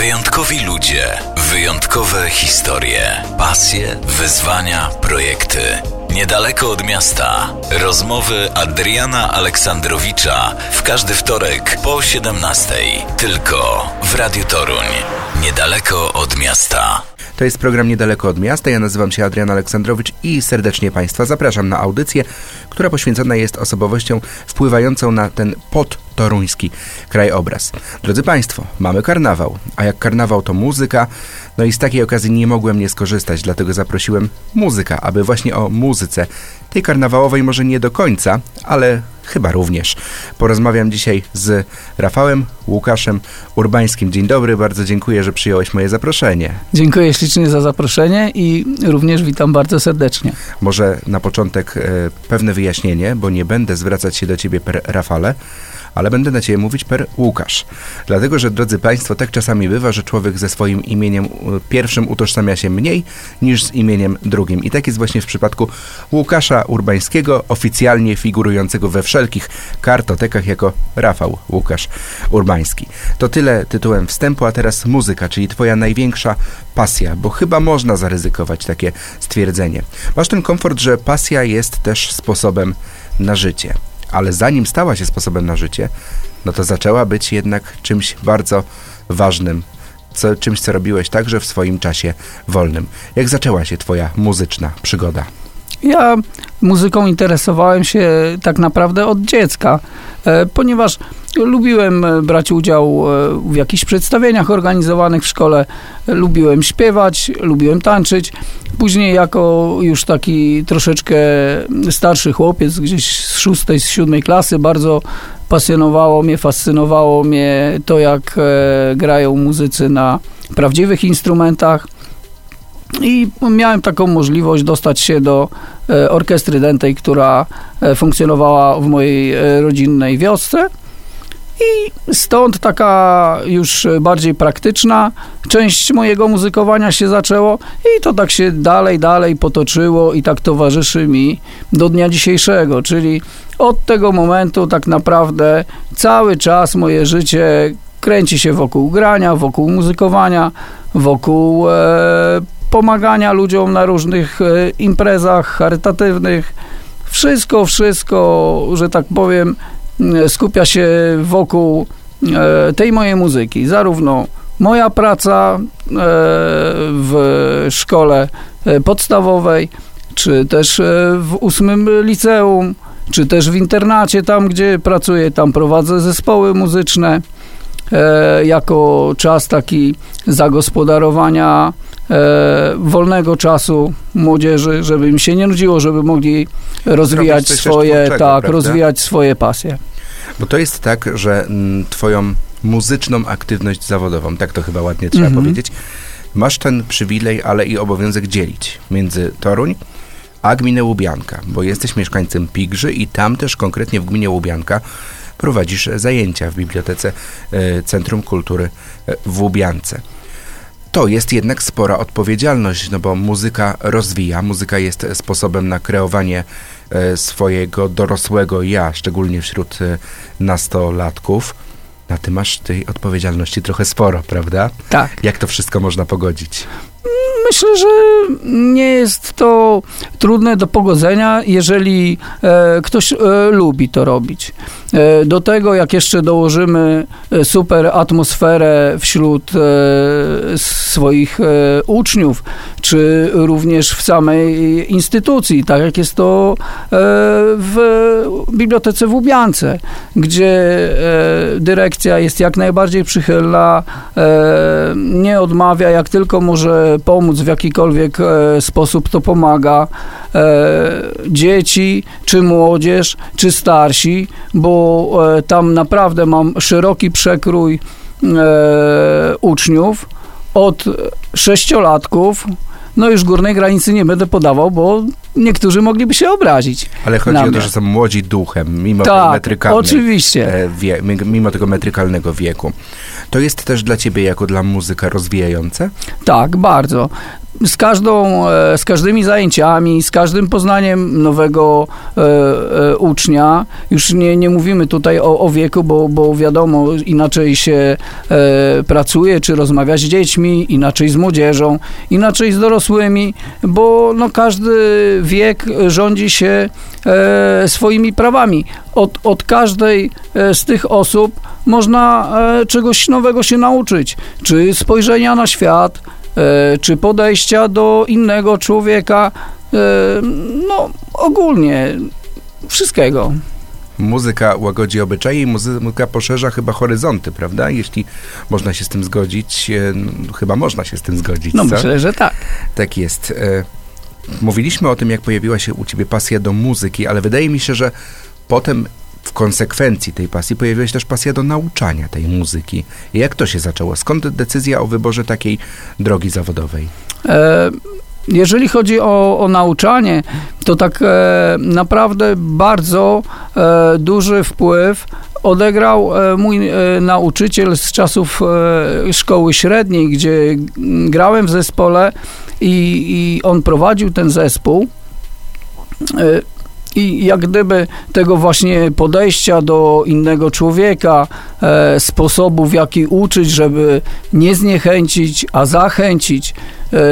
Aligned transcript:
Wyjątkowi 0.00 0.60
ludzie, 0.60 1.18
wyjątkowe 1.36 2.30
historie, 2.30 3.22
pasje, 3.38 3.96
wyzwania, 4.02 4.90
projekty. 5.00 5.60
Niedaleko 6.10 6.70
od 6.70 6.84
miasta. 6.84 7.48
Rozmowy 7.70 8.48
Adriana 8.54 9.32
Aleksandrowicza 9.32 10.54
w 10.72 10.82
każdy 10.82 11.14
wtorek 11.14 11.76
po 11.82 12.02
17. 12.02 12.74
Tylko 13.16 13.88
w 14.02 14.14
Radiu 14.14 14.44
Toruń. 14.44 14.86
Niedaleko 15.40 16.12
od 16.12 16.36
miasta. 16.36 17.02
To 17.40 17.44
jest 17.44 17.58
program 17.58 17.88
Niedaleko 17.88 18.28
od 18.28 18.38
miasta. 18.38 18.70
Ja 18.70 18.78
nazywam 18.78 19.12
się 19.12 19.24
Adrian 19.24 19.50
Aleksandrowicz 19.50 20.12
i 20.22 20.42
serdecznie 20.42 20.90
Państwa 20.90 21.24
zapraszam 21.24 21.68
na 21.68 21.78
audycję, 21.78 22.24
która 22.70 22.90
poświęcona 22.90 23.36
jest 23.36 23.56
osobowością 23.56 24.20
wpływającą 24.46 25.12
na 25.12 25.30
ten 25.30 25.54
podtoruński 25.70 26.70
krajobraz. 27.08 27.72
Drodzy 28.02 28.22
Państwo, 28.22 28.66
mamy 28.78 29.02
karnawał, 29.02 29.58
a 29.76 29.84
jak 29.84 29.98
karnawał 29.98 30.42
to 30.42 30.54
muzyka, 30.54 31.06
no 31.58 31.64
i 31.64 31.72
z 31.72 31.78
takiej 31.78 32.02
okazji 32.02 32.30
nie 32.30 32.46
mogłem 32.46 32.78
nie 32.78 32.88
skorzystać, 32.88 33.42
dlatego 33.42 33.72
zaprosiłem 33.72 34.28
muzyka, 34.54 35.00
aby 35.00 35.24
właśnie 35.24 35.56
o 35.56 35.68
muzyce, 35.68 36.26
tej 36.70 36.82
karnawałowej 36.82 37.42
może 37.42 37.64
nie 37.64 37.80
do 37.80 37.90
końca, 37.90 38.40
ale 38.64 39.02
chyba 39.30 39.52
również. 39.52 39.96
Porozmawiam 40.38 40.90
dzisiaj 40.90 41.22
z 41.32 41.66
Rafałem 41.98 42.44
Łukaszem 42.66 43.20
Urbańskim. 43.56 44.12
Dzień 44.12 44.26
dobry, 44.26 44.56
bardzo 44.56 44.84
dziękuję, 44.84 45.24
że 45.24 45.32
przyjąłeś 45.32 45.74
moje 45.74 45.88
zaproszenie. 45.88 46.54
Dziękuję 46.74 47.14
ślicznie 47.14 47.50
za 47.50 47.60
zaproszenie 47.60 48.30
i 48.34 48.64
również 48.86 49.22
witam 49.22 49.52
bardzo 49.52 49.80
serdecznie. 49.80 50.32
Może 50.60 50.98
na 51.06 51.20
początek 51.20 51.76
e, 51.76 51.80
pewne 52.28 52.54
wyjaśnienie, 52.54 53.16
bo 53.16 53.30
nie 53.30 53.44
będę 53.44 53.76
zwracać 53.76 54.16
się 54.16 54.26
do 54.26 54.36
ciebie 54.36 54.60
per 54.60 54.82
Rafale, 54.84 55.34
ale 55.94 56.10
będę 56.10 56.30
na 56.30 56.40
ciebie 56.40 56.58
mówić 56.58 56.84
per 56.84 57.06
Łukasz. 57.16 57.66
Dlatego, 58.06 58.38
że 58.38 58.50
drodzy 58.50 58.78
Państwo, 58.78 59.14
tak 59.14 59.30
czasami 59.30 59.68
bywa, 59.68 59.92
że 59.92 60.02
człowiek 60.02 60.38
ze 60.38 60.48
swoim 60.48 60.84
imieniem 60.84 61.24
e, 61.24 61.28
pierwszym 61.68 62.08
utożsamia 62.08 62.56
się 62.56 62.70
mniej 62.70 63.04
niż 63.42 63.64
z 63.64 63.74
imieniem 63.74 64.18
drugim. 64.22 64.64
I 64.64 64.70
tak 64.70 64.86
jest 64.86 64.98
właśnie 64.98 65.20
w 65.20 65.26
przypadku 65.26 65.68
Łukasza 66.12 66.62
Urbańskiego, 66.62 67.44
oficjalnie 67.48 68.16
figurującego 68.16 68.88
we 68.88 69.02
wszelkich 69.02 69.48
kartotekach 69.80 70.46
jako 70.46 70.72
Rafał 70.96 71.38
Łukasz 71.48 71.88
Urbański. 72.30 72.86
To 73.18 73.28
tyle 73.28 73.66
tytułem 73.66 74.06
wstępu, 74.06 74.44
a 74.44 74.52
teraz 74.52 74.86
muzyka, 74.86 75.28
czyli 75.28 75.48
twoja 75.48 75.76
największa 75.76 76.36
pasja, 76.74 77.16
bo 77.16 77.30
chyba 77.30 77.60
można 77.60 77.96
zaryzykować 77.96 78.64
takie 78.64 78.92
stwierdzenie. 79.20 79.82
Masz 80.16 80.28
ten 80.28 80.42
komfort, 80.42 80.80
że 80.80 80.98
pasja 80.98 81.42
jest 81.42 81.82
też 81.82 82.12
sposobem 82.12 82.74
na 83.20 83.36
życie 83.36 83.74
ale 84.12 84.32
zanim 84.32 84.66
stała 84.66 84.96
się 84.96 85.06
sposobem 85.06 85.46
na 85.46 85.56
życie, 85.56 85.88
no 86.44 86.52
to 86.52 86.64
zaczęła 86.64 87.04
być 87.04 87.32
jednak 87.32 87.76
czymś 87.82 88.16
bardzo 88.22 88.64
ważnym, 89.08 89.62
co, 90.14 90.36
czymś, 90.36 90.60
co 90.60 90.72
robiłeś 90.72 91.08
także 91.08 91.40
w 91.40 91.44
swoim 91.44 91.78
czasie 91.78 92.14
wolnym. 92.48 92.86
Jak 93.16 93.28
zaczęła 93.28 93.64
się 93.64 93.78
twoja 93.78 94.10
muzyczna 94.16 94.70
przygoda? 94.82 95.24
Ja 95.82 96.16
muzyką 96.62 97.06
interesowałem 97.06 97.84
się 97.84 98.08
tak 98.42 98.58
naprawdę 98.58 99.06
od 99.06 99.20
dziecka, 99.20 99.80
e, 100.24 100.46
ponieważ 100.46 100.98
lubiłem 101.36 102.04
e, 102.04 102.22
brać 102.22 102.52
udział 102.52 103.04
e, 103.06 103.40
w 103.50 103.56
jakichś 103.56 103.84
przedstawieniach 103.84 104.50
organizowanych 104.50 105.22
w 105.22 105.26
szkole, 105.26 105.66
lubiłem 106.06 106.62
śpiewać, 106.62 107.30
lubiłem 107.40 107.80
tańczyć. 107.80 108.32
Później 108.78 109.14
jako 109.14 109.76
już 109.80 110.04
taki 110.04 110.64
troszeczkę 110.64 111.16
starszy 111.90 112.32
chłopiec, 112.32 112.78
gdzieś 112.78 113.26
z 113.26 113.38
szóstej, 113.38 113.80
z 113.80 113.88
siódmej 113.88 114.22
klasy, 114.22 114.58
bardzo 114.58 115.02
pasjonowało 115.48 116.22
mnie, 116.22 116.38
fascynowało 116.38 117.24
mnie 117.24 117.80
to, 117.86 117.98
jak 117.98 118.36
grają 118.96 119.36
muzycy 119.36 119.88
na 119.88 120.18
prawdziwych 120.54 121.04
instrumentach. 121.04 121.86
I 123.00 123.28
miałem 123.50 123.82
taką 123.82 124.06
możliwość 124.06 124.62
dostać 124.62 125.00
się 125.00 125.20
do 125.20 125.48
e, 125.90 126.10
orkiestry 126.10 126.60
dętej, 126.60 126.94
która 126.94 127.46
e, 127.80 127.94
funkcjonowała 127.94 128.80
w 128.80 128.86
mojej 128.86 129.32
e, 129.34 129.60
rodzinnej 129.60 130.18
wiosce. 130.18 130.68
I 131.60 132.12
stąd 132.14 132.58
taka 132.58 133.38
już 133.46 133.86
bardziej 134.00 134.34
praktyczna 134.34 135.12
część 135.48 135.92
mojego 135.92 136.28
muzykowania 136.28 136.92
się 136.92 137.08
zaczęło 137.08 137.58
i 137.84 138.00
to 138.00 138.12
tak 138.12 138.30
się 138.30 138.52
dalej, 138.52 138.98
dalej 138.98 139.36
potoczyło 139.36 140.14
i 140.14 140.22
tak 140.22 140.40
towarzyszy 140.40 141.08
mi 141.08 141.40
do 141.72 141.88
dnia 141.88 142.08
dzisiejszego, 142.08 142.82
czyli 142.82 143.22
od 143.58 143.84
tego 143.84 144.12
momentu 144.12 144.66
tak 144.66 144.86
naprawdę 144.86 145.64
cały 145.96 146.36
czas 146.36 146.74
moje 146.74 147.06
życie 147.06 147.74
kręci 148.00 148.38
się 148.38 148.52
wokół 148.52 148.90
grania, 148.90 149.36
wokół 149.36 149.70
muzykowania, 149.70 150.52
wokół 150.94 151.70
e, 151.70 151.72
pomagania 152.70 153.32
ludziom 153.32 153.72
na 153.72 153.86
różnych 153.86 154.40
e, 154.40 154.70
imprezach 154.78 155.46
charytatywnych. 155.46 156.54
Wszystko, 157.04 157.66
wszystko, 157.66 158.66
że 158.74 158.88
tak 158.88 159.06
powiem, 159.14 159.56
skupia 160.28 160.64
się 160.64 160.88
wokół 161.22 161.86
e, 162.68 162.72
tej 162.72 162.92
mojej 162.92 163.16
muzyki. 163.16 163.66
Zarówno 163.66 164.26
moja 164.58 164.90
praca 164.90 165.58
e, 165.58 165.60
w 166.92 167.66
szkole 167.70 168.28
podstawowej, 168.84 169.68
czy 170.14 170.44
też 170.44 170.80
w 171.18 171.36
ósmym 171.40 171.88
liceum, 172.02 172.74
czy 173.10 173.26
też 173.26 173.50
w 173.50 173.54
internacie, 173.54 174.22
tam 174.22 174.48
gdzie 174.48 174.78
pracuję, 174.78 175.30
tam 175.30 175.52
prowadzę 175.52 176.00
zespoły 176.00 176.54
muzyczne 176.54 177.20
jako 178.44 179.12
czas 179.18 179.48
taki 179.48 179.94
zagospodarowania 180.26 181.72
e, 182.10 182.74
wolnego 182.78 183.36
czasu 183.36 183.92
młodzieży, 184.14 184.84
żeby 184.84 185.08
im 185.08 185.18
się 185.18 185.36
nie 185.36 185.46
nudziło, 185.46 185.80
żeby 185.80 186.02
mogli 186.02 186.46
rozwijać 186.86 187.48
swoje, 187.48 188.06
tak, 188.08 188.18
prawda? 188.18 188.50
rozwijać 188.50 189.00
swoje 189.00 189.36
pasje. 189.36 189.78
Bo 190.40 190.46
to 190.46 190.58
jest 190.58 190.80
tak, 190.80 191.10
że 191.14 191.44
mm, 191.44 191.84
twoją 191.90 192.34
muzyczną 192.64 193.26
aktywność 193.26 193.86
zawodową, 193.86 194.36
tak 194.36 194.52
to 194.52 194.62
chyba 194.62 194.82
ładnie 194.82 195.10
trzeba 195.10 195.26
mhm. 195.26 195.44
powiedzieć, 195.44 195.72
masz 196.34 196.58
ten 196.58 196.84
przywilej, 196.88 197.42
ale 197.42 197.66
i 197.66 197.78
obowiązek 197.78 198.26
dzielić 198.26 198.78
między 198.90 199.32
Toruń 199.40 199.74
a 200.42 200.56
gminę 200.56 200.84
Łubianka, 200.84 201.40
bo 201.46 201.62
jesteś 201.62 201.96
mieszkańcem 201.96 202.48
Pigrzy 202.48 202.92
i 202.92 203.06
tam 203.06 203.36
też 203.36 203.56
konkretnie 203.56 204.00
w 204.00 204.04
gminie 204.04 204.30
Łubianka 204.30 204.80
prowadzisz 205.40 205.88
zajęcia 205.96 206.50
w 206.50 206.54
Bibliotece 206.54 207.12
e, 207.52 207.82
Centrum 207.82 208.22
Kultury 208.22 208.70
e, 209.06 209.16
w 209.26 209.40
Łubiance 209.40 210.00
to 210.92 211.06
jest 211.06 211.32
jednak 211.32 211.62
spora 211.62 211.98
odpowiedzialność, 211.98 212.90
no 212.90 212.98
bo 212.98 213.14
muzyka 213.14 213.76
rozwija, 213.80 214.42
muzyka 214.42 214.78
jest 214.78 215.06
sposobem 215.14 215.68
na 215.68 215.80
kreowanie 215.80 216.44
e, 216.90 217.16
swojego 217.16 217.88
dorosłego 217.88 218.62
ja, 218.62 218.92
szczególnie 218.92 219.42
wśród 219.42 219.78
nastolatków. 220.40 221.54
Na 222.08 222.18
ty 222.18 222.30
masz 222.30 222.58
tej 222.58 222.86
odpowiedzialności 222.86 223.62
trochę 223.62 223.84
sporo, 223.84 224.22
prawda? 224.26 224.70
Tak. 224.88 225.24
Jak 225.24 225.38
to 225.38 225.46
wszystko 225.46 225.80
można 225.80 226.04
pogodzić? 226.04 226.66
Myślę, 227.46 227.76
że 227.76 227.86
nie 228.44 228.92
jest 228.92 229.32
to 229.32 229.82
trudne 230.18 230.56
do 230.56 230.66
pogodzenia, 230.66 231.42
jeżeli 231.46 232.18
e, 232.42 232.80
ktoś 232.82 233.12
e, 233.12 233.16
lubi 233.50 233.88
to 233.88 234.04
robić. 234.04 234.52
E, 234.92 235.24
do 235.24 235.40
tego, 235.40 235.74
jak 235.74 235.92
jeszcze 235.92 236.22
dołożymy 236.22 237.06
e, 237.30 237.44
super 237.44 237.86
atmosferę 237.86 238.96
wśród 238.98 239.52
e, 239.54 240.58
swoich 240.58 241.38
uczniów, 241.86 242.42
czy 242.80 243.30
również 243.32 243.92
w 243.92 244.02
samej 244.02 244.92
instytucji, 244.92 245.64
tak 245.64 245.82
jak 245.82 245.98
jest 245.98 246.14
to 246.14 246.54
w 247.56 247.76
Bibliotece 248.52 249.06
w 249.06 249.14
Łubiance, 249.14 249.78
gdzie 250.16 250.60
dyrekcja 251.60 252.18
jest 252.18 252.40
jak 252.40 252.56
najbardziej 252.56 253.04
przychylna, 253.04 253.82
nie 254.96 255.40
odmawia, 255.40 255.90
jak 255.90 256.08
tylko 256.08 256.40
może 256.40 256.96
pomóc 257.04 257.40
w 257.40 257.46
jakikolwiek 257.46 258.18
sposób, 258.60 259.08
to 259.08 259.20
pomaga. 259.20 259.86
Dzieci, 261.28 262.04
czy 262.24 262.42
młodzież, 262.42 263.16
czy 263.36 263.52
starsi, 263.52 264.28
bo 264.54 264.79
E, 265.38 265.42
tam 265.42 265.74
naprawdę 265.74 266.26
mam 266.26 266.54
szeroki 266.60 267.10
przekrój 267.10 267.78
e, 268.22 269.36
uczniów 269.40 270.06
od 270.54 270.84
sześciolatków 271.34 272.46
No 273.00 273.10
już 273.10 273.24
górnej 273.24 273.54
granicy 273.54 273.92
nie 273.92 274.04
będę 274.04 274.26
podawał, 274.26 274.70
bo 274.70 275.02
niektórzy 275.36 275.82
mogliby 275.82 276.14
się 276.14 276.30
obrazić. 276.30 276.90
Ale 277.06 277.18
chodzi 277.18 277.38
o 277.38 277.50
to, 277.52 277.60
że 277.60 277.70
są 277.70 277.80
młodzi 277.80 278.22
duchem, 278.22 278.82
mimo 278.82 279.04
Tak, 279.04 279.32
metrykalnej, 279.32 279.80
oczywiście. 279.80 280.54
e, 280.54 280.68
wie, 280.68 281.00
mimo 281.24 281.50
tego 281.50 281.66
metrykalnego 281.66 282.34
wieku. 282.34 282.72
To 283.30 283.38
jest 283.38 283.64
też 283.64 283.82
dla 283.82 283.96
ciebie 283.96 284.22
jako 284.22 284.46
dla 284.46 284.62
muzyka 284.62 285.08
rozwijające? 285.08 285.90
Tak, 286.24 286.56
bardzo. 286.56 287.08
Z 287.66 287.76
każdą, 287.76 288.48
e, 288.48 288.78
z 288.78 288.84
każdymi 288.84 289.24
zajęciami, 289.24 290.02
z 290.02 290.10
każdym 290.10 290.48
poznaniem 290.48 291.22
nowego 291.22 291.86
e, 292.16 292.20
e, 292.90 292.96
ucznia, 292.96 293.66
już 293.90 294.12
nie, 294.12 294.36
nie 294.36 294.50
mówimy 294.50 294.86
tutaj 294.86 295.18
o, 295.18 295.38
o 295.40 295.50
wieku, 295.50 295.84
bo, 295.84 296.08
bo 296.08 296.34
wiadomo, 296.34 296.86
inaczej 297.06 297.56
się 297.56 297.96
e, 298.30 298.82
pracuje, 298.86 299.40
czy 299.40 299.54
rozmawia 299.54 299.96
z 299.96 300.00
dziećmi, 300.00 300.72
inaczej 300.74 301.08
z 301.08 301.16
młodzieżą, 301.16 301.78
inaczej 302.10 302.52
z 302.52 302.58
dorosłymi, 302.58 302.89
bo 303.62 304.12
no, 304.16 304.30
każdy 304.30 304.70
wiek 305.22 305.64
rządzi 305.86 306.30
się 306.30 306.68
e, 307.06 307.68
swoimi 307.68 308.12
prawami. 308.12 308.64
Od, 308.94 309.18
od 309.24 309.42
każdej 309.42 310.10
e, 310.34 310.54
z 310.54 310.64
tych 310.64 310.90
osób 310.90 311.40
można 311.66 312.32
e, 312.60 312.66
czegoś 312.66 313.08
nowego 313.08 313.42
się 313.42 313.58
nauczyć, 313.58 314.16
czy 314.42 314.74
spojrzenia 314.74 315.34
na 315.34 315.46
świat, 315.46 316.00
e, 316.36 316.78
czy 316.78 316.96
podejścia 316.96 317.68
do 317.68 318.04
innego 318.08 318.58
człowieka, 318.58 319.32
e, 319.74 319.76
no 320.68 320.90
ogólnie 321.14 321.96
wszystkiego. 322.68 323.32
Muzyka 324.00 324.56
łagodzi 324.56 325.00
obyczaje 325.00 325.40
i 325.42 325.46
muzyka 325.46 326.06
poszerza 326.06 326.50
chyba 326.50 326.72
horyzonty, 326.72 327.32
prawda? 327.32 327.70
Jeśli 327.70 328.04
można 328.50 328.72
się 328.72 328.84
z 328.84 328.88
tym 328.88 329.04
zgodzić, 329.04 329.70
e, 329.70 329.92
no, 329.94 330.32
chyba 330.32 330.56
można 330.56 330.84
się 330.84 330.96
z 330.96 331.02
tym 331.02 331.18
zgodzić, 331.18 331.54
No 331.54 331.64
co? 331.68 331.74
myślę, 331.74 332.00
że 332.00 332.12
tak. 332.12 332.34
Tak 332.74 332.96
jest. 332.96 333.30
E, 333.30 333.64
Mówiliśmy 334.42 334.88
o 334.88 334.96
tym, 334.96 335.10
jak 335.10 335.20
pojawiła 335.20 335.58
się 335.58 335.74
u 335.74 335.84
ciebie 335.84 336.06
pasja 336.06 336.40
do 336.40 336.52
muzyki, 336.52 337.06
ale 337.06 337.20
wydaje 337.20 337.48
mi 337.48 337.60
się, 337.60 337.74
że 337.74 337.90
potem 338.48 338.86
w 339.22 339.32
konsekwencji 339.32 340.12
tej 340.12 340.28
pasji 340.28 340.56
pojawiła 340.56 340.86
się 340.86 340.92
też 340.92 341.04
pasja 341.04 341.32
do 341.32 341.42
nauczania 341.42 342.08
tej 342.08 342.28
muzyki. 342.28 342.84
Jak 343.14 343.34
to 343.34 343.46
się 343.46 343.58
zaczęło? 343.60 343.96
Skąd 343.96 344.28
decyzja 344.28 344.80
o 344.80 344.86
wyborze 344.86 345.24
takiej 345.24 345.58
drogi 346.00 346.30
zawodowej? 346.30 346.88
E, 347.28 347.70
Jeżeli 348.30 348.68
chodzi 348.68 349.00
o, 349.00 349.38
o 349.40 349.48
nauczanie, 349.48 350.22
to 350.64 350.76
tak 350.76 351.02
e, 351.02 351.56
naprawdę 351.58 352.34
bardzo 352.36 353.22
e, 353.56 353.98
duży 353.98 354.44
wpływ 354.44 355.06
odegrał 355.42 356.16
e, 356.16 356.36
mój 356.36 356.68
e, 356.68 356.72
nauczyciel 357.00 357.76
z 357.76 357.92
czasów 357.92 358.42
e, 359.08 359.12
szkoły 359.12 359.54
średniej, 359.54 360.08
gdzie 360.08 360.56
grałem 361.08 361.46
w 361.46 361.50
zespole 361.50 362.12
i, 362.60 363.04
i 363.08 363.42
on 363.42 363.62
prowadził 363.62 364.10
ten 364.10 364.30
zespół. 364.30 364.86
I 366.94 367.24
jak 367.24 367.40
gdyby 367.40 367.86
tego 368.12 368.36
właśnie 368.36 368.90
podejścia 368.96 369.62
do 369.62 370.02
innego 370.06 370.50
człowieka, 370.50 371.26
e, 371.62 372.00
sposobu 372.00 372.66
w 372.66 372.72
jaki 372.72 373.06
uczyć, 373.06 373.50
żeby 373.50 374.00
nie 374.32 374.54
zniechęcić, 374.54 375.46
a 375.52 375.66
zachęcić, 375.66 376.54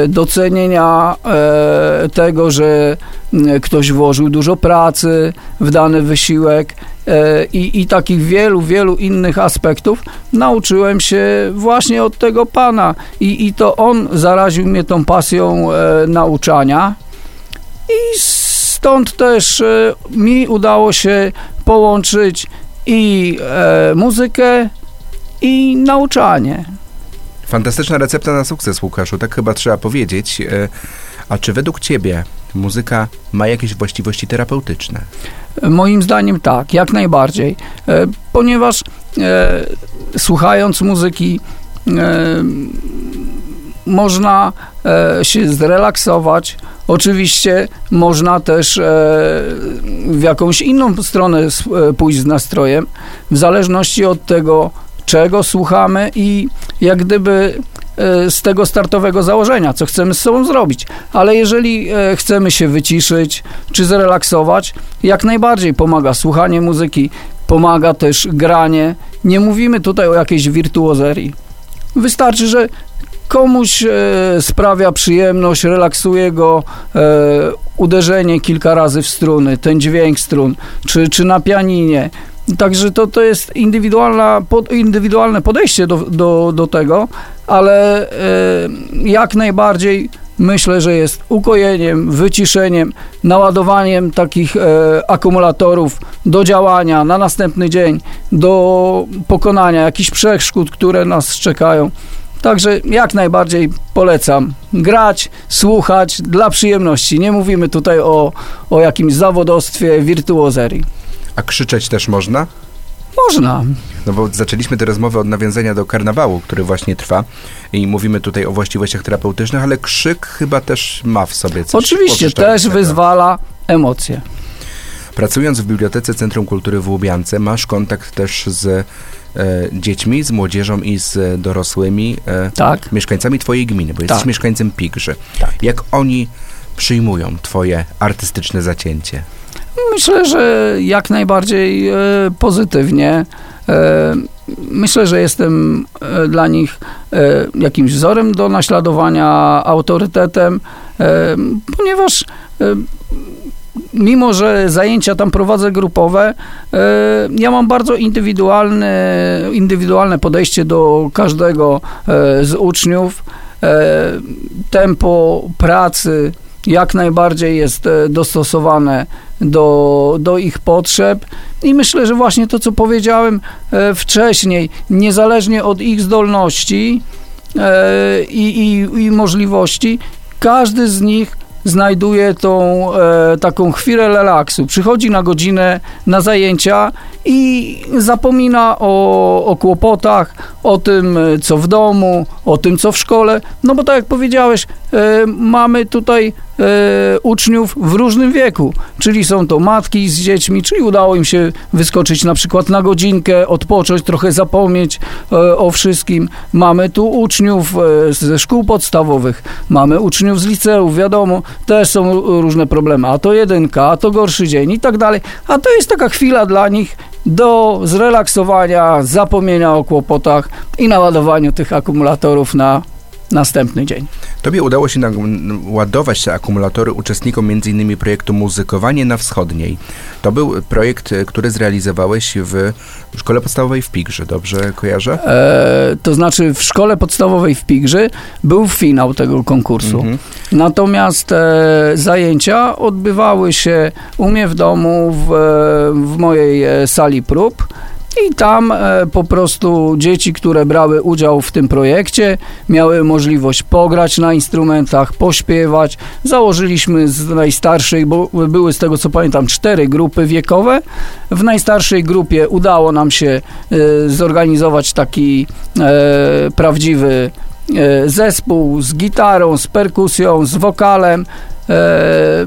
docenienia 0.07 1.15
e, 1.25 2.09
tego, 2.09 2.51
że 2.51 2.97
ktoś 3.61 3.91
włożył 3.91 4.29
dużo 4.29 4.55
pracy 4.55 5.33
w 5.59 5.71
dany 5.71 6.01
wysiłek 6.01 6.75
e, 7.07 7.45
i, 7.45 7.81
i 7.81 7.87
takich 7.87 8.21
wielu, 8.21 8.61
wielu 8.61 8.95
innych 8.95 9.37
aspektów 9.37 10.03
nauczyłem 10.33 10.99
się 10.99 11.51
właśnie 11.53 12.03
od 12.03 12.17
tego 12.17 12.45
pana 12.45 12.95
i, 13.19 13.47
i 13.47 13.53
to 13.53 13.75
on 13.75 14.07
zaraził 14.11 14.65
mnie 14.65 14.83
tą 14.83 15.05
pasją 15.05 15.71
e, 15.71 16.07
nauczania 16.07 16.95
i 17.89 18.19
stąd 18.19 19.17
też 19.17 19.61
e, 19.61 19.93
mi 20.09 20.47
udało 20.47 20.93
się 20.93 21.31
połączyć 21.65 22.47
i 22.85 23.37
e, 23.41 23.95
muzykę 23.95 24.69
i 25.41 25.77
nauczanie. 25.77 26.65
Fantastyczna 27.49 27.97
recepta 27.97 28.33
na 28.33 28.43
sukces, 28.43 28.81
Łukaszu, 28.83 29.17
tak 29.17 29.35
chyba 29.35 29.53
trzeba 29.53 29.77
powiedzieć. 29.77 30.41
E, 30.41 30.69
A 31.29 31.37
czy 31.37 31.53
według 31.53 31.79
ciebie 31.79 32.23
muzyka 32.55 33.07
ma 33.31 33.47
jakieś 33.47 33.75
właściwości 33.75 34.27
terapeutyczne? 34.27 35.01
Moim 35.63 36.01
zdaniem 36.03 36.39
tak, 36.39 36.73
jak 36.73 36.93
najbardziej, 36.93 37.55
e, 37.87 38.05
ponieważ 38.33 38.83
e, 39.17 39.65
słuchając 40.17 40.81
muzyki 40.81 41.39
e, 41.87 42.43
można 43.85 44.53
e, 44.85 45.25
się 45.25 45.53
zrelaksować. 45.53 46.57
Oczywiście 46.87 47.67
można 47.91 48.39
też 48.39 48.77
e, 48.77 48.81
w 50.07 50.21
jakąś 50.21 50.61
inną 50.61 51.03
stronę 51.03 51.47
pójść 51.97 52.19
z 52.19 52.25
nastrojem, 52.25 52.87
w 53.31 53.37
zależności 53.37 54.05
od 54.05 54.25
tego, 54.25 54.71
czego 55.09 55.43
słuchamy 55.43 56.11
i 56.15 56.47
jak 56.81 57.03
gdyby 57.03 57.61
e, 57.97 58.31
z 58.31 58.41
tego 58.41 58.65
startowego 58.65 59.23
założenia, 59.23 59.73
co 59.73 59.85
chcemy 59.85 60.13
z 60.13 60.21
sobą 60.21 60.45
zrobić. 60.45 60.87
Ale 61.13 61.35
jeżeli 61.35 61.89
e, 61.89 62.15
chcemy 62.15 62.51
się 62.51 62.67
wyciszyć 62.67 63.43
czy 63.71 63.85
zrelaksować, 63.85 64.73
jak 65.03 65.23
najbardziej 65.23 65.73
pomaga 65.73 66.13
słuchanie 66.13 66.61
muzyki, 66.61 67.09
pomaga 67.47 67.93
też 67.93 68.27
granie. 68.31 68.95
Nie 69.23 69.39
mówimy 69.39 69.79
tutaj 69.79 70.07
o 70.07 70.13
jakiejś 70.13 70.49
wirtuozerii. 70.49 71.33
Wystarczy, 71.95 72.47
że 72.47 72.67
komuś 73.27 73.83
e, 73.83 73.87
sprawia 74.41 74.91
przyjemność, 74.91 75.63
relaksuje 75.63 76.31
go 76.31 76.63
uderzenie 77.77 78.41
kilka 78.41 78.75
razy 78.75 79.01
w 79.01 79.07
struny, 79.07 79.57
ten 79.57 79.81
dźwięk 79.81 80.19
strun, 80.19 80.55
czy, 80.87 81.09
czy 81.09 81.25
na 81.25 81.39
pianinie. 81.39 82.09
Także 82.57 82.91
to, 82.91 83.07
to 83.07 83.21
jest 83.21 83.55
indywidualna, 83.55 84.41
pod, 84.49 84.71
indywidualne 84.71 85.41
podejście 85.41 85.87
do, 85.87 85.97
do, 85.97 86.51
do 86.55 86.67
tego, 86.67 87.07
ale 87.47 88.09
e, 88.11 88.15
jak 89.03 89.35
najbardziej 89.35 90.09
myślę, 90.39 90.81
że 90.81 90.93
jest 90.93 91.23
ukojeniem, 91.29 92.11
wyciszeniem, 92.11 92.93
naładowaniem 93.23 94.11
takich 94.11 94.55
e, 94.55 95.11
akumulatorów 95.11 95.99
do 96.25 96.43
działania 96.43 97.03
na 97.03 97.17
następny 97.17 97.69
dzień, 97.69 97.99
do 98.31 99.05
pokonania 99.27 99.81
jakichś 99.81 100.11
przeszkód, 100.11 100.71
które 100.71 101.05
nas 101.05 101.35
czekają. 101.35 101.91
Także 102.41 102.79
jak 102.85 103.13
najbardziej 103.13 103.69
polecam 103.93 104.53
grać, 104.73 105.29
słuchać 105.49 106.21
dla 106.21 106.49
przyjemności. 106.49 107.19
Nie 107.19 107.31
mówimy 107.31 107.69
tutaj 107.69 107.99
o, 107.99 108.31
o 108.69 108.79
jakimś 108.79 109.13
zawodostwie, 109.13 110.01
wirtuozerii. 110.01 110.98
A 111.39 111.41
krzyczeć 111.41 111.89
też 111.89 112.07
można? 112.07 112.47
Można. 113.17 113.63
No 114.05 114.13
bo 114.13 114.27
zaczęliśmy 114.27 114.77
tę 114.77 114.85
rozmowę 114.85 115.19
od 115.19 115.27
nawiązania 115.27 115.75
do 115.75 115.85
karnawału, 115.85 116.39
który 116.39 116.63
właśnie 116.63 116.95
trwa 116.95 117.23
i 117.73 117.87
mówimy 117.87 118.21
tutaj 118.21 118.45
o 118.45 118.51
właściwościach 118.51 119.03
terapeutycznych, 119.03 119.63
ale 119.63 119.77
krzyk 119.77 120.25
chyba 120.25 120.61
też 120.61 121.01
ma 121.03 121.25
w 121.25 121.33
sobie 121.35 121.65
coś 121.65 121.85
Oczywiście 121.85 122.31
też 122.31 122.67
wyzwala 122.67 123.39
emocje. 123.67 124.21
Pracując 125.15 125.59
w 125.61 125.65
Bibliotece 125.65 126.13
Centrum 126.13 126.45
Kultury 126.45 126.79
w 126.79 126.89
Łubiance, 126.89 127.39
masz 127.39 127.65
kontakt 127.65 128.15
też 128.15 128.43
z 128.47 128.65
e, 128.67 128.83
dziećmi, 129.73 130.23
z 130.23 130.31
młodzieżą 130.31 130.81
i 130.81 130.99
z 130.99 131.41
dorosłymi 131.41 132.17
e, 132.25 132.51
Tak. 132.55 132.91
mieszkańcami 132.91 133.39
twojej 133.39 133.65
gminy, 133.65 133.93
bo 133.93 134.01
jesteś 134.01 134.17
Tak. 134.17 134.27
mieszkańcem 134.27 134.71
Pigrzy. 134.71 135.15
Jak 135.61 135.83
oni 135.91 136.27
przyjmują 136.77 137.37
twoje 137.41 137.85
artystyczne 137.99 138.61
zacięcie? 138.61 139.23
Myślę, 139.91 140.25
że 140.25 140.75
jak 140.79 141.09
najbardziej 141.09 141.89
e, 141.89 141.95
pozytywnie. 142.39 143.25
E, 143.69 144.15
myślę, 144.71 145.07
że 145.07 145.21
jestem 145.21 145.85
e, 146.01 146.27
dla 146.27 146.47
nich 146.47 146.79
jakimś 147.55 147.93
wzorem 147.93 148.31
do 148.31 148.49
naśladowania, 148.49 149.61
autorytetem, 149.65 150.59
ponieważ 151.77 152.25
mimo, 153.93 154.33
że 154.33 154.69
zajęcia 154.69 155.15
tam 155.15 155.31
prowadzę 155.31 155.71
grupowe, 155.71 156.33
ja 157.37 157.51
mam 157.51 157.67
bardzo 157.67 157.95
indywidualne, 157.95 159.41
indywidualne 159.51 160.19
podejście 160.19 160.65
do 160.65 161.09
każdego 161.13 161.81
z 162.41 162.55
uczniów. 162.55 163.23
Tempo 164.69 165.43
pracy 165.57 166.31
jak 166.67 166.93
najbardziej 166.93 167.57
jest 167.57 167.89
dostosowane 168.09 169.05
do, 169.41 170.17
do 170.19 170.37
ich 170.37 170.59
potrzeb 170.59 171.25
i 171.63 171.73
myślę, 171.73 172.05
że 172.05 172.15
właśnie 172.15 172.47
to, 172.47 172.59
co 172.59 172.71
powiedziałem 172.71 173.41
e, 173.71 173.95
wcześniej, 173.95 174.69
niezależnie 174.89 175.63
od 175.63 175.81
ich 175.81 176.01
zdolności 176.01 177.01
e, 177.59 178.23
i, 178.23 178.59
i, 178.59 179.03
i 179.03 179.11
możliwości, 179.11 179.99
każdy 180.39 180.89
z 180.89 181.01
nich 181.01 181.37
znajduje 181.63 182.33
tą 182.33 182.83
e, 182.93 183.37
taką 183.37 183.71
chwilę 183.71 184.07
relaksu. 184.07 184.65
Przychodzi 184.65 185.09
na 185.09 185.23
godzinę, 185.23 185.79
na 186.07 186.21
zajęcia 186.21 186.91
i 187.25 187.81
zapomina 187.97 188.75
o, 188.79 189.45
o 189.45 189.55
kłopotach, 189.55 190.33
o 190.63 190.77
tym, 190.77 191.19
co 191.41 191.57
w 191.57 191.67
domu, 191.67 192.25
o 192.45 192.57
tym, 192.57 192.77
co 192.77 192.91
w 192.91 192.97
szkole. 192.97 193.41
No 193.63 193.75
bo 193.75 193.83
tak 193.83 193.95
jak 193.95 194.05
powiedziałeś, 194.05 194.67
e, 194.93 195.25
mamy 195.27 195.85
tutaj 195.85 196.33
e, 196.59 197.19
uczniów 197.23 197.75
w 197.77 197.93
różnym 197.93 198.31
wieku, 198.31 198.73
czyli 198.99 199.25
są 199.25 199.47
to 199.47 199.59
matki 199.59 200.09
z 200.09 200.19
dziećmi, 200.19 200.63
czyli 200.63 200.81
udało 200.81 201.15
im 201.15 201.25
się 201.25 201.51
wyskoczyć 201.73 202.23
na 202.23 202.33
przykład 202.33 202.69
na 202.69 202.81
godzinkę, 202.81 203.47
odpocząć, 203.47 204.03
trochę 204.03 204.31
zapomnieć 204.31 204.99
e, 205.31 205.57
o 205.57 205.71
wszystkim. 205.71 206.29
Mamy 206.53 206.89
tu 206.89 207.11
uczniów 207.11 207.75
e, 208.09 208.13
ze 208.13 208.39
szkół 208.39 208.63
podstawowych, 208.63 209.43
mamy 209.69 209.99
uczniów 209.99 210.41
z 210.41 210.45
liceów, 210.45 210.95
wiadomo, 210.95 211.41
też 211.65 211.89
są 211.89 212.21
różne 212.41 212.67
problemy, 212.67 213.07
a 213.07 213.19
to 213.19 213.33
jedynka, 213.33 213.85
a 213.85 213.97
to 213.97 214.11
gorszy 214.11 214.47
dzień 214.47 214.71
i 214.71 214.79
tak 214.79 214.97
dalej, 214.97 215.21
a 215.47 215.59
to 215.59 215.69
jest 215.75 215.89
taka 215.89 216.09
chwila 216.09 216.45
dla 216.45 216.67
nich 216.67 216.97
do 217.29 217.79
zrelaksowania, 217.83 219.03
zapomnienia 219.03 219.73
o 219.75 219.83
kłopotach 219.83 220.49
i 220.77 220.87
naładowaniu 220.87 221.51
tych 221.51 221.73
akumulatorów 221.73 222.53
na 222.53 222.81
następny 223.31 223.85
dzień. 223.85 224.05
Tobie 224.41 224.63
udało 224.63 224.87
się 224.87 224.99
ładować 225.65 226.23
te 226.23 226.33
akumulatory 226.33 226.91
uczestnikom 226.91 227.49
m.in. 227.49 227.97
projektu 227.97 228.33
Muzykowanie 228.33 229.05
na 229.05 229.17
Wschodniej. 229.17 229.77
To 230.21 230.31
był 230.31 230.61
projekt, 230.61 231.11
e, 231.11 231.25
który 231.25 231.51
zrealizowałeś 231.51 232.33
w 232.35 232.73
szkole 233.17 233.41
podstawowej 233.41 233.81
w 233.81 233.89
Pigrze, 233.89 234.25
dobrze 234.25 234.73
kojarzę? 234.75 235.19
E, 235.25 235.97
to 236.03 236.13
znaczy 236.13 236.53
w 236.53 236.63
szkole 236.63 236.97
podstawowej 236.97 237.55
w 237.55 237.65
Pigrze 237.65 238.09
był 238.43 238.67
finał 238.67 239.13
tego 239.13 239.43
konkursu. 239.43 239.97
Mhm. 239.97 240.17
Natomiast 240.51 241.31
e, 241.31 241.91
zajęcia 241.95 242.75
odbywały 242.75 243.53
się 243.53 243.91
u 244.17 244.29
mnie 244.29 244.47
w 244.47 244.55
domu, 244.55 245.11
w, 245.11 245.27
w 245.93 246.17
mojej 246.17 246.63
e, 246.63 246.87
sali 246.87 247.23
prób. 247.23 247.67
I 248.17 248.35
tam 248.35 248.71
e, 248.71 249.05
po 249.11 249.23
prostu 249.23 249.95
dzieci, 249.97 250.33
które 250.33 250.65
brały 250.65 251.01
udział 251.01 251.41
w 251.41 251.51
tym 251.51 251.67
projekcie, 251.67 252.37
miały 252.69 253.03
możliwość 253.03 253.63
pograć 253.63 254.17
na 254.17 254.33
instrumentach, 254.33 255.13
pośpiewać. 255.13 255.97
Założyliśmy 256.23 257.07
z 257.07 257.29
najstarszej, 257.29 258.05
bo 258.05 258.29
były 258.33 258.73
z 258.73 258.77
tego 258.77 258.97
co 258.97 259.09
pamiętam 259.09 259.47
cztery 259.47 259.87
grupy 259.87 260.25
wiekowe. 260.25 260.81
W 261.31 261.43
najstarszej 261.43 262.03
grupie 262.03 262.49
udało 262.49 262.91
nam 262.91 263.11
się 263.11 263.41
e, 263.71 264.09
zorganizować 264.09 264.93
taki 264.93 265.47
e, 265.79 266.51
prawdziwy 266.55 267.31
zespół 268.05 268.81
z 268.81 268.95
gitarą, 268.95 269.57
z 269.57 269.67
perkusją, 269.67 270.45
z 270.45 270.55
wokalem. 270.55 271.25
E, 271.69 272.45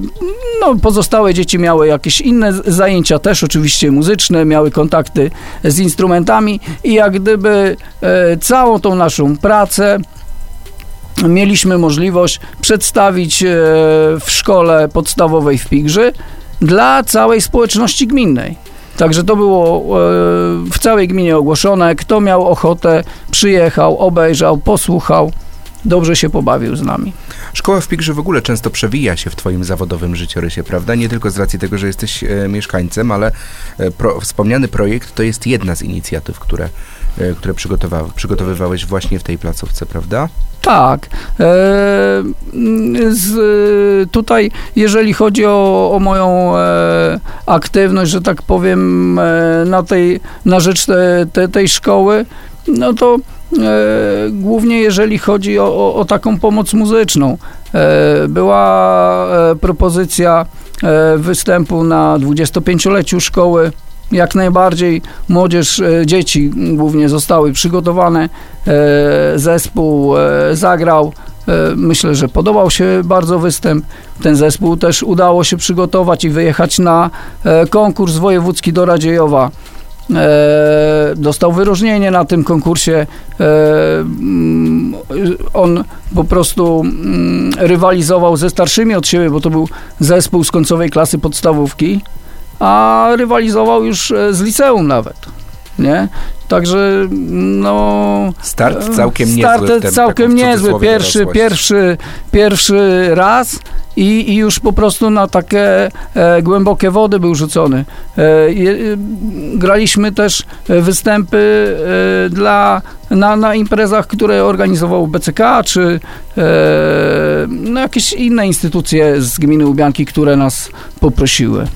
no, 0.60 0.74
pozostałe 0.82 1.34
dzieci 1.34 1.58
miały 1.58 1.86
jakieś 1.86 2.20
inne 2.20 2.52
zajęcia, 2.52 3.18
też 3.18 3.44
oczywiście 3.44 3.90
muzyczne, 3.90 4.44
miały 4.44 4.70
kontakty 4.70 5.30
z 5.64 5.78
instrumentami 5.78 6.60
i 6.84 6.94
jak 6.94 7.20
gdyby 7.20 7.76
e, 8.00 8.36
całą 8.36 8.80
tą 8.80 8.94
naszą 8.94 9.36
pracę 9.36 9.98
mieliśmy 11.28 11.78
możliwość 11.78 12.40
przedstawić 12.60 13.42
e, 13.42 13.46
w 14.20 14.26
szkole 14.26 14.88
podstawowej 14.88 15.58
w 15.58 15.68
Pigrzy 15.68 16.12
dla 16.60 17.02
całej 17.02 17.40
społeczności 17.40 18.06
gminnej. 18.06 18.56
Także 18.96 19.24
to 19.24 19.36
było 19.36 19.84
w 20.72 20.78
całej 20.78 21.08
gminie 21.08 21.36
ogłoszone. 21.36 21.94
Kto 21.94 22.20
miał 22.20 22.48
ochotę, 22.48 23.04
przyjechał, 23.30 23.98
obejrzał, 23.98 24.58
posłuchał 24.58 25.32
dobrze 25.84 26.16
się 26.16 26.30
pobawił 26.30 26.76
z 26.76 26.82
nami. 26.82 27.12
Szkoła 27.52 27.80
w 27.80 27.88
Pigrze 27.88 28.14
w 28.14 28.18
ogóle 28.18 28.42
często 28.42 28.70
przewija 28.70 29.16
się 29.16 29.30
w 29.30 29.36
twoim 29.36 29.64
zawodowym 29.64 30.16
życiorysie, 30.16 30.62
prawda? 30.62 30.94
Nie 30.94 31.08
tylko 31.08 31.30
z 31.30 31.38
racji 31.38 31.58
tego, 31.58 31.78
że 31.78 31.86
jesteś 31.86 32.24
e, 32.24 32.48
mieszkańcem, 32.48 33.10
ale 33.10 33.32
e, 33.78 33.90
pro, 33.90 34.20
wspomniany 34.20 34.68
projekt 34.68 35.14
to 35.14 35.22
jest 35.22 35.46
jedna 35.46 35.76
z 35.76 35.82
inicjatyw, 35.82 36.38
które, 36.38 36.68
e, 37.18 37.34
które 37.34 37.54
przygotowywałeś 38.16 38.86
właśnie 38.86 39.18
w 39.18 39.22
tej 39.22 39.38
placówce, 39.38 39.86
prawda? 39.86 40.28
Tak. 40.62 41.06
E, 41.40 41.46
z, 43.10 44.10
tutaj, 44.10 44.50
jeżeli 44.76 45.12
chodzi 45.12 45.46
o, 45.46 45.90
o 45.94 45.98
moją 45.98 46.56
e, 46.56 47.20
aktywność, 47.46 48.10
że 48.10 48.20
tak 48.20 48.42
powiem, 48.42 49.18
e, 49.18 49.64
na, 49.66 49.82
tej, 49.82 50.20
na 50.44 50.60
rzecz 50.60 50.86
te, 50.86 51.26
te, 51.32 51.48
tej 51.48 51.68
szkoły, 51.68 52.26
no 52.68 52.92
to 52.92 53.16
głównie 54.30 54.80
jeżeli 54.80 55.18
chodzi 55.18 55.58
o, 55.58 55.64
o, 55.64 55.94
o 55.94 56.04
taką 56.04 56.38
pomoc 56.38 56.72
muzyczną. 56.72 57.38
E, 57.74 58.28
była 58.28 59.26
e, 59.50 59.56
propozycja 59.56 60.46
występu 61.16 61.84
na 61.84 62.18
25-leciu 62.18 63.20
szkoły. 63.20 63.72
Jak 64.12 64.34
najbardziej 64.34 65.02
młodzież, 65.28 65.82
dzieci 66.06 66.50
głównie 66.74 67.08
zostały 67.08 67.52
przygotowane. 67.52 68.28
Zespół 69.36 70.14
zagrał. 70.52 71.12
Myślę, 71.76 72.14
że 72.14 72.28
podobał 72.28 72.70
się 72.70 73.00
bardzo 73.04 73.38
występ. 73.38 73.84
Ten 74.22 74.36
zespół 74.36 74.76
też 74.76 75.02
udało 75.02 75.44
się 75.44 75.56
przygotować 75.56 76.24
i 76.24 76.30
wyjechać 76.30 76.78
na 76.78 77.10
konkurs 77.70 78.16
wojewódzki 78.16 78.72
do 78.72 78.86
Radziejowa. 78.86 79.50
E, 80.16 81.14
dostał 81.16 81.52
wyróżnienie 81.52 82.10
na 82.10 82.24
tym 82.24 82.44
konkursie. 82.44 83.06
E, 83.40 83.46
mm, 83.98 84.94
on 85.54 85.84
po 86.14 86.24
prostu 86.24 86.80
mm, 86.80 87.52
rywalizował 87.58 88.36
ze 88.36 88.50
starszymi 88.50 88.94
od 88.94 89.08
siebie, 89.08 89.30
bo 89.30 89.40
to 89.40 89.50
był 89.50 89.68
zespół 90.00 90.44
z 90.44 90.50
końcowej 90.50 90.90
klasy 90.90 91.18
podstawówki, 91.18 92.00
a 92.58 93.08
rywalizował 93.16 93.84
już 93.84 94.10
e, 94.10 94.34
z 94.34 94.40
liceum 94.40 94.86
nawet. 94.86 95.16
Nie? 95.78 96.08
Także 96.48 97.08
no... 97.32 98.32
Start 98.40 98.96
całkiem 98.96 99.28
start 99.28 99.62
niezły. 99.62 99.78
Start 99.78 99.94
całkiem 99.94 100.34
niezły. 100.34 100.80
Pierwszy, 100.80 101.26
pierwszy, 101.26 101.96
pierwszy 102.32 103.08
raz 103.14 103.58
i, 103.96 104.30
i 104.30 104.36
już 104.36 104.58
po 104.58 104.72
prostu 104.72 105.10
na 105.10 105.28
takie 105.28 105.88
e, 106.14 106.42
głębokie 106.42 106.90
wody 106.90 107.20
był 107.20 107.34
rzucony. 107.34 107.84
E, 108.18 108.22
e, 108.22 108.52
graliśmy 109.54 110.12
też 110.12 110.42
występy 110.68 111.36
e, 112.26 112.30
dla, 112.30 112.82
na, 113.10 113.36
na 113.36 113.54
imprezach, 113.54 114.06
które 114.06 114.44
organizował 114.44 115.06
BCK, 115.06 115.40
czy 115.64 116.00
e, 116.38 116.42
no, 117.48 117.80
jakieś 117.80 118.12
inne 118.12 118.46
instytucje 118.46 119.22
z 119.22 119.38
gminy 119.38 119.66
Ubianki, 119.66 120.06
które 120.06 120.36
nas 120.36 120.70
poprosiły. 121.00 121.66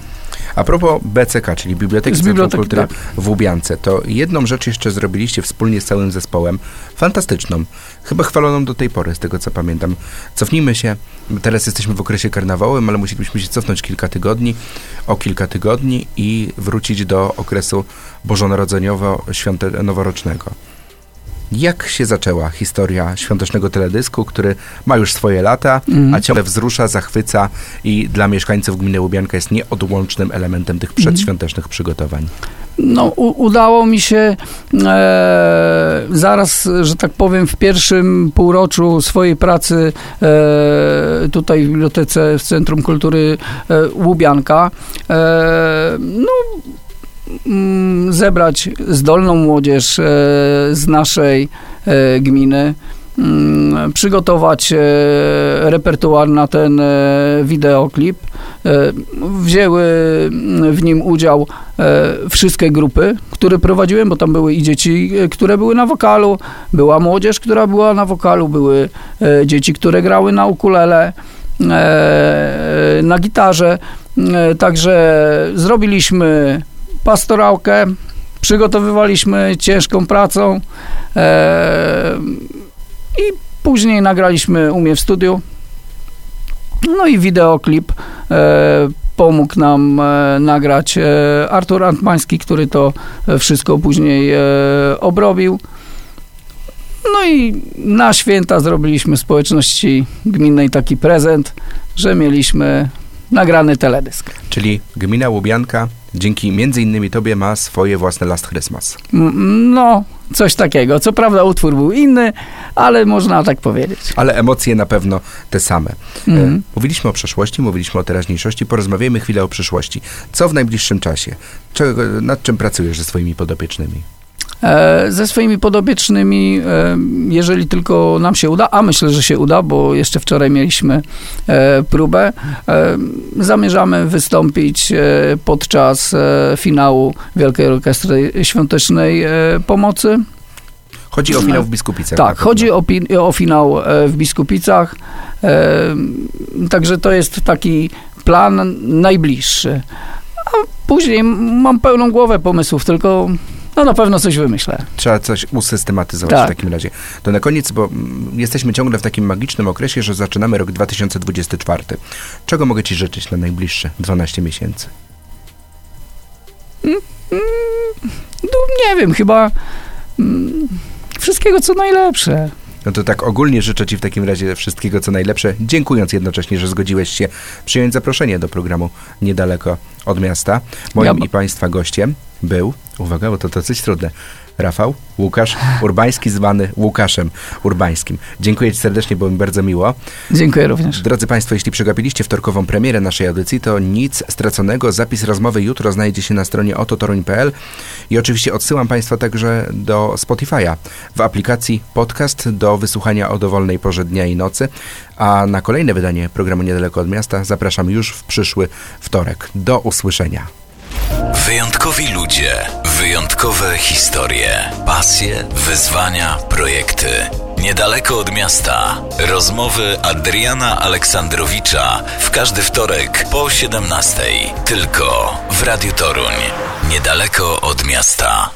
A 0.56 0.64
propos 0.64 1.02
BCK, 1.04 1.46
czyli 1.56 1.76
Biblioteki 1.76 2.22
Centrum 2.22 2.50
Kultury 2.50 2.82
tak. 2.82 2.90
w 3.18 3.28
Łubiance, 3.28 3.76
to 3.76 4.02
jedną 4.06 4.46
rzecz 4.46 4.66
jeszcze 4.66 4.90
zrobiliście 4.90 5.42
wspólnie 5.42 5.80
z 5.80 5.84
całym 5.84 6.12
zespołem, 6.12 6.58
fantastyczną, 6.96 7.64
chyba 8.02 8.24
chwaloną 8.24 8.64
do 8.64 8.74
tej 8.74 8.90
pory, 8.90 9.14
z 9.14 9.18
tego 9.18 9.38
co 9.38 9.50
pamiętam. 9.50 9.96
Cofnijmy 10.34 10.74
się, 10.74 10.96
teraz 11.42 11.66
jesteśmy 11.66 11.94
w 11.94 12.00
okresie 12.00 12.30
karnawałowym, 12.30 12.88
ale 12.88 12.98
musielibyśmy 12.98 13.40
się 13.40 13.48
cofnąć 13.48 13.82
kilka 13.82 14.08
tygodni, 14.08 14.54
o 15.06 15.16
kilka 15.16 15.46
tygodni 15.46 16.06
i 16.16 16.52
wrócić 16.56 17.04
do 17.04 17.34
okresu 17.36 17.84
bożonarodzeniowo-noworocznego. 18.24 20.50
Jak 21.52 21.88
się 21.88 22.06
zaczęła 22.06 22.50
historia 22.50 23.16
świątecznego 23.16 23.70
teledysku, 23.70 24.24
który 24.24 24.54
ma 24.86 24.96
już 24.96 25.12
swoje 25.12 25.42
lata, 25.42 25.80
mm. 25.88 26.14
a 26.14 26.20
ciągle 26.20 26.42
wzrusza, 26.42 26.88
zachwyca 26.88 27.48
i 27.84 28.08
dla 28.08 28.28
mieszkańców 28.28 28.78
gminy 28.78 29.00
Łubianka 29.00 29.36
jest 29.36 29.50
nieodłącznym 29.50 30.32
elementem 30.32 30.78
tych 30.78 30.92
przedświątecznych 30.92 31.68
przygotowań? 31.68 32.26
No, 32.78 33.04
u, 33.16 33.42
udało 33.44 33.86
mi 33.86 34.00
się 34.00 34.36
e, 34.84 36.06
zaraz, 36.10 36.68
że 36.82 36.96
tak 36.96 37.12
powiem, 37.12 37.46
w 37.46 37.56
pierwszym 37.56 38.32
półroczu 38.34 39.00
swojej 39.02 39.36
pracy 39.36 39.92
e, 40.22 41.28
tutaj 41.32 41.64
w 41.64 41.68
bibliotece 41.68 42.38
w 42.38 42.42
Centrum 42.42 42.82
Kultury 42.82 43.38
e, 43.70 43.88
Łubianka, 43.88 44.70
e, 45.10 45.96
no, 45.98 46.32
Mm, 46.62 46.85
zebrać 48.10 48.70
zdolną 48.88 49.34
młodzież 49.36 49.98
e, 49.98 50.02
z 50.72 50.86
naszej 50.86 51.48
e, 51.86 52.20
gminy, 52.20 52.74
mm, 53.18 53.92
przygotować 53.92 54.72
e, 54.72 54.76
repertuar 55.70 56.28
na 56.28 56.46
ten 56.46 56.80
wideoklip. 57.44 58.16
Wzięły 59.42 59.82
w 60.70 60.82
nim 60.82 61.02
udział 61.02 61.46
wszystkie 62.30 62.70
grupy, 62.70 63.16
które 63.30 63.58
prowadziłem, 63.58 64.08
bo 64.08 64.16
tam 64.16 64.32
były 64.32 64.54
i 64.54 64.62
dzieci, 64.62 65.12
które 65.30 65.58
były 65.58 65.74
na 65.74 65.86
wokalu, 65.86 66.38
była 66.72 67.00
młodzież, 67.00 67.40
która 67.40 67.66
była 67.66 67.94
na 67.94 68.06
wokalu, 68.06 68.48
były 68.48 68.88
dzieci, 69.44 69.72
które 69.72 70.02
grały 70.02 70.32
na 70.32 70.46
ukulele, 70.46 71.12
na 73.02 73.18
gitarze. 73.18 73.78
Także 74.58 75.52
zrobiliśmy 75.54 76.62
pastorałkę, 77.04 77.86
przygotowywaliśmy 78.40 79.54
ciężką 79.58 80.06
pracą 80.06 80.60
e, 81.16 82.18
i 83.18 83.32
później 83.62 84.02
nagraliśmy 84.02 84.72
u 84.72 84.80
mnie 84.80 84.96
w 84.96 85.00
studiu. 85.00 85.40
No 86.96 87.06
i 87.06 87.18
wideoklip 87.18 87.92
e, 88.30 88.88
pomógł 89.16 89.60
nam 89.60 90.00
e, 90.00 90.38
nagrać 90.40 90.98
e, 90.98 91.04
Artur 91.50 91.84
Antmański, 91.84 92.38
który 92.38 92.66
to 92.66 92.92
e, 93.28 93.38
wszystko 93.38 93.78
później 93.78 94.32
e, 94.32 94.40
obrobił. 95.00 95.58
No 97.12 97.24
i 97.24 97.62
na 97.76 98.12
święta 98.12 98.60
zrobiliśmy 98.60 99.16
społeczności 99.16 100.06
gminnej 100.26 100.70
taki 100.70 100.96
prezent, 100.96 101.52
że 101.96 102.14
mieliśmy 102.14 102.88
nagrany 103.30 103.76
teledysk. 103.76 104.30
Czyli 104.50 104.80
gmina 104.96 105.28
Łubianka 105.28 105.88
dzięki 106.18 106.52
między 106.52 106.82
innymi 106.82 107.10
tobie 107.10 107.36
ma 107.36 107.56
swoje 107.56 107.98
własne 107.98 108.26
Last 108.26 108.48
Christmas. 108.48 108.96
M- 109.14 109.70
No, 109.74 110.04
coś 110.34 110.54
takiego. 110.54 111.00
Co 111.00 111.12
prawda 111.12 111.42
utwór 111.42 111.74
był 111.74 111.92
inny, 111.92 112.32
ale 112.74 113.04
można 113.06 113.42
tak 113.44 113.60
powiedzieć. 113.60 113.98
Ale 114.16 114.34
emocje 114.34 114.74
na 114.74 114.86
pewno 114.86 115.20
te 115.50 115.60
same. 115.60 115.90
E, 116.28 116.60
Mówiliśmy 116.76 117.10
o 117.10 117.12
przeszłości, 117.12 117.62
mówiliśmy 117.62 118.00
o 118.00 118.04
teraźniejszości, 118.04 118.66
porozmawiajmy 118.66 119.20
chwilę 119.20 119.44
o 119.44 119.48
przyszłości. 119.48 120.00
Co 120.32 120.48
w 120.48 120.54
najbliższym 120.54 121.00
czasie? 121.00 121.34
Czego, 121.72 122.02
nad 122.20 122.42
czym 122.42 122.56
pracujesz 122.56 122.98
ze 122.98 123.04
swoimi 123.04 123.34
podopiecznymi? 123.34 124.02
E, 124.62 125.12
Ze 125.12 125.26
swoimi 125.26 125.58
podobiecznymi, 125.58 126.60
e, 126.66 126.96
jeżeli 127.28 127.66
tylko 127.66 128.18
nam 128.20 128.34
się 128.34 128.50
uda, 128.50 128.68
a 128.70 128.82
myślę, 128.82 129.10
że 129.10 129.22
się 129.22 129.38
uda, 129.38 129.62
bo 129.62 129.94
jeszcze 129.94 130.20
wczoraj 130.20 130.50
mieliśmy 130.50 131.02
e, 131.46 131.82
próbę, 131.82 132.32
zamierzamy 133.40 134.06
wystąpić 134.06 134.92
podczas 135.44 136.14
finału 136.56 137.14
Wielkiej 137.36 137.66
Orkiestry 137.66 138.32
Świątecznej 138.42 139.24
Pomocy. 139.66 140.18
Chodzi 141.10 141.36
o 141.36 141.40
finał 141.40 141.62
w 141.62 141.68
Biskupicach. 141.68 142.16
Tak, 142.16 142.38
chodzi 142.38 142.70
o, 142.70 142.82
o 143.20 143.32
finał 143.32 143.76
w 144.06 144.16
Biskupicach, 144.16 144.94
także 146.70 146.98
to 146.98 147.12
jest 147.12 147.40
taki 147.44 147.90
plan 148.24 148.76
najbliższy. 149.00 149.80
A 150.46 150.50
później 150.86 151.22
mam 151.22 151.80
pełną 151.80 152.10
głowę 152.10 152.38
pomysłów, 152.38 152.84
tylko 152.84 153.28
no 153.76 153.84
na 153.84 153.94
pewno 153.94 154.20
coś 154.20 154.36
wymyślę. 154.36 154.84
Trzeba 154.96 155.18
coś 155.18 155.46
usystematyzować 155.52 156.34
Tak. 156.36 156.46
w 156.46 156.56
takim 156.56 156.72
razie. 156.72 156.90
To 157.22 157.32
na 157.32 157.40
koniec, 157.40 157.72
bo 157.72 157.84
mm, 157.84 158.40
jesteśmy 158.40 158.72
ciągle 158.72 158.98
w 158.98 159.02
takim 159.02 159.26
magicznym 159.26 159.68
okresie, 159.68 160.02
że 160.02 160.14
zaczynamy 160.14 160.58
rok 160.58 160.72
2024. 160.72 161.84
Czego 162.46 162.66
mogę 162.66 162.82
Ci 162.82 162.94
życzyć 162.94 163.30
na 163.30 163.36
najbliższe 163.36 163.90
12 164.00 164.42
miesięcy? 164.42 164.86
No 168.42 168.58
nie 168.88 168.96
wiem, 169.00 169.14
chyba 169.14 169.50
mm, 170.18 170.68
wszystkiego 171.20 171.60
co 171.60 171.74
najlepsze. 171.74 172.50
No 172.86 172.92
to 172.92 173.04
tak 173.04 173.22
ogólnie 173.22 173.62
życzę 173.62 173.86
Ci 173.86 173.96
w 173.96 174.00
takim 174.00 174.24
razie 174.24 174.56
wszystkiego 174.56 175.00
co 175.00 175.10
najlepsze, 175.10 175.54
dziękując 175.60 176.12
jednocześnie, 176.12 176.58
że 176.58 176.68
zgodziłeś 176.68 177.08
się 177.10 177.28
przyjąć 177.64 177.92
zaproszenie 177.92 178.38
do 178.38 178.48
programu 178.48 178.90
Niedaleko 179.22 179.76
od 180.06 180.20
miasta. 180.20 180.60
Moim 180.94 181.18
Ja- 181.18 181.24
i 181.24 181.28
Państwa 181.28 181.68
gościem 181.68 182.14
był, 182.42 182.74
uwaga, 182.98 183.30
bo 183.30 183.38
to 183.38 183.48
dosyć 183.48 183.82
trudne, 183.82 184.10
Rafał 184.58 184.94
Łukasz 185.18 185.56
Urbański, 185.82 186.30
zwany 186.30 186.68
Łukaszem 186.76 187.30
Urbańskim. 187.62 188.18
Dziękuję 188.40 188.72
Ci 188.72 188.78
serdecznie, 188.78 189.16
było 189.16 189.30
mi 189.30 189.36
bardzo 189.36 189.62
miło. 189.62 189.94
Dziękuję 190.30 190.66
również. 190.66 191.00
Drodzy 191.00 191.26
Państwo, 191.26 191.54
jeśli 191.54 191.72
przegapiliście 191.72 192.24
wtorkową 192.24 192.66
premierę 192.66 193.00
naszej 193.00 193.26
audycji, 193.26 193.60
to 193.60 193.78
nic 193.78 194.22
straconego. 194.28 194.92
Zapis 194.92 195.24
rozmowy 195.24 195.62
jutro 195.62 195.92
znajdzie 195.92 196.22
się 196.22 196.34
na 196.34 196.44
stronie 196.44 196.76
ototoruń.pl 196.76 197.52
i 198.10 198.18
oczywiście 198.18 198.54
odsyłam 198.54 198.88
Państwa 198.88 199.16
także 199.16 199.68
do 199.72 200.14
Spotify'a 200.16 200.76
w 201.16 201.20
aplikacji 201.20 201.82
podcast 201.94 202.50
do 202.50 202.78
wysłuchania 202.78 203.30
o 203.30 203.38
dowolnej 203.38 203.78
porze 203.78 204.04
dnia 204.04 204.26
i 204.26 204.36
nocy, 204.36 204.68
a 205.16 205.46
na 205.46 205.62
kolejne 205.62 205.94
wydanie 205.94 206.28
programu 206.28 206.62
Niedaleko 206.62 207.00
od 207.00 207.08
Miasta 207.08 207.44
zapraszam 207.44 207.90
już 207.90 208.10
w 208.10 208.24
przyszły 208.24 208.68
wtorek. 209.00 209.48
Do 209.54 209.78
usłyszenia. 209.78 210.65
Wyjątkowi 211.46 212.08
ludzie, 212.08 212.66
wyjątkowe 212.84 213.78
historie, 213.78 214.70
pasje, 214.86 215.44
wyzwania, 215.50 216.38
projekty. 216.48 217.08
Niedaleko 217.58 218.18
od 218.18 218.32
miasta. 218.32 218.96
Rozmowy 219.18 219.98
Adriana 220.02 220.80
Aleksandrowicza 220.80 222.02
w 222.20 222.30
każdy 222.30 222.62
wtorek 222.62 223.26
po 223.30 223.50
17. 223.50 224.22
Tylko 224.64 225.36
w 225.50 225.62
Radiu 225.62 225.92
Toruń. 225.92 226.34
Niedaleko 226.88 227.60
od 227.60 227.84
miasta. 227.84 228.50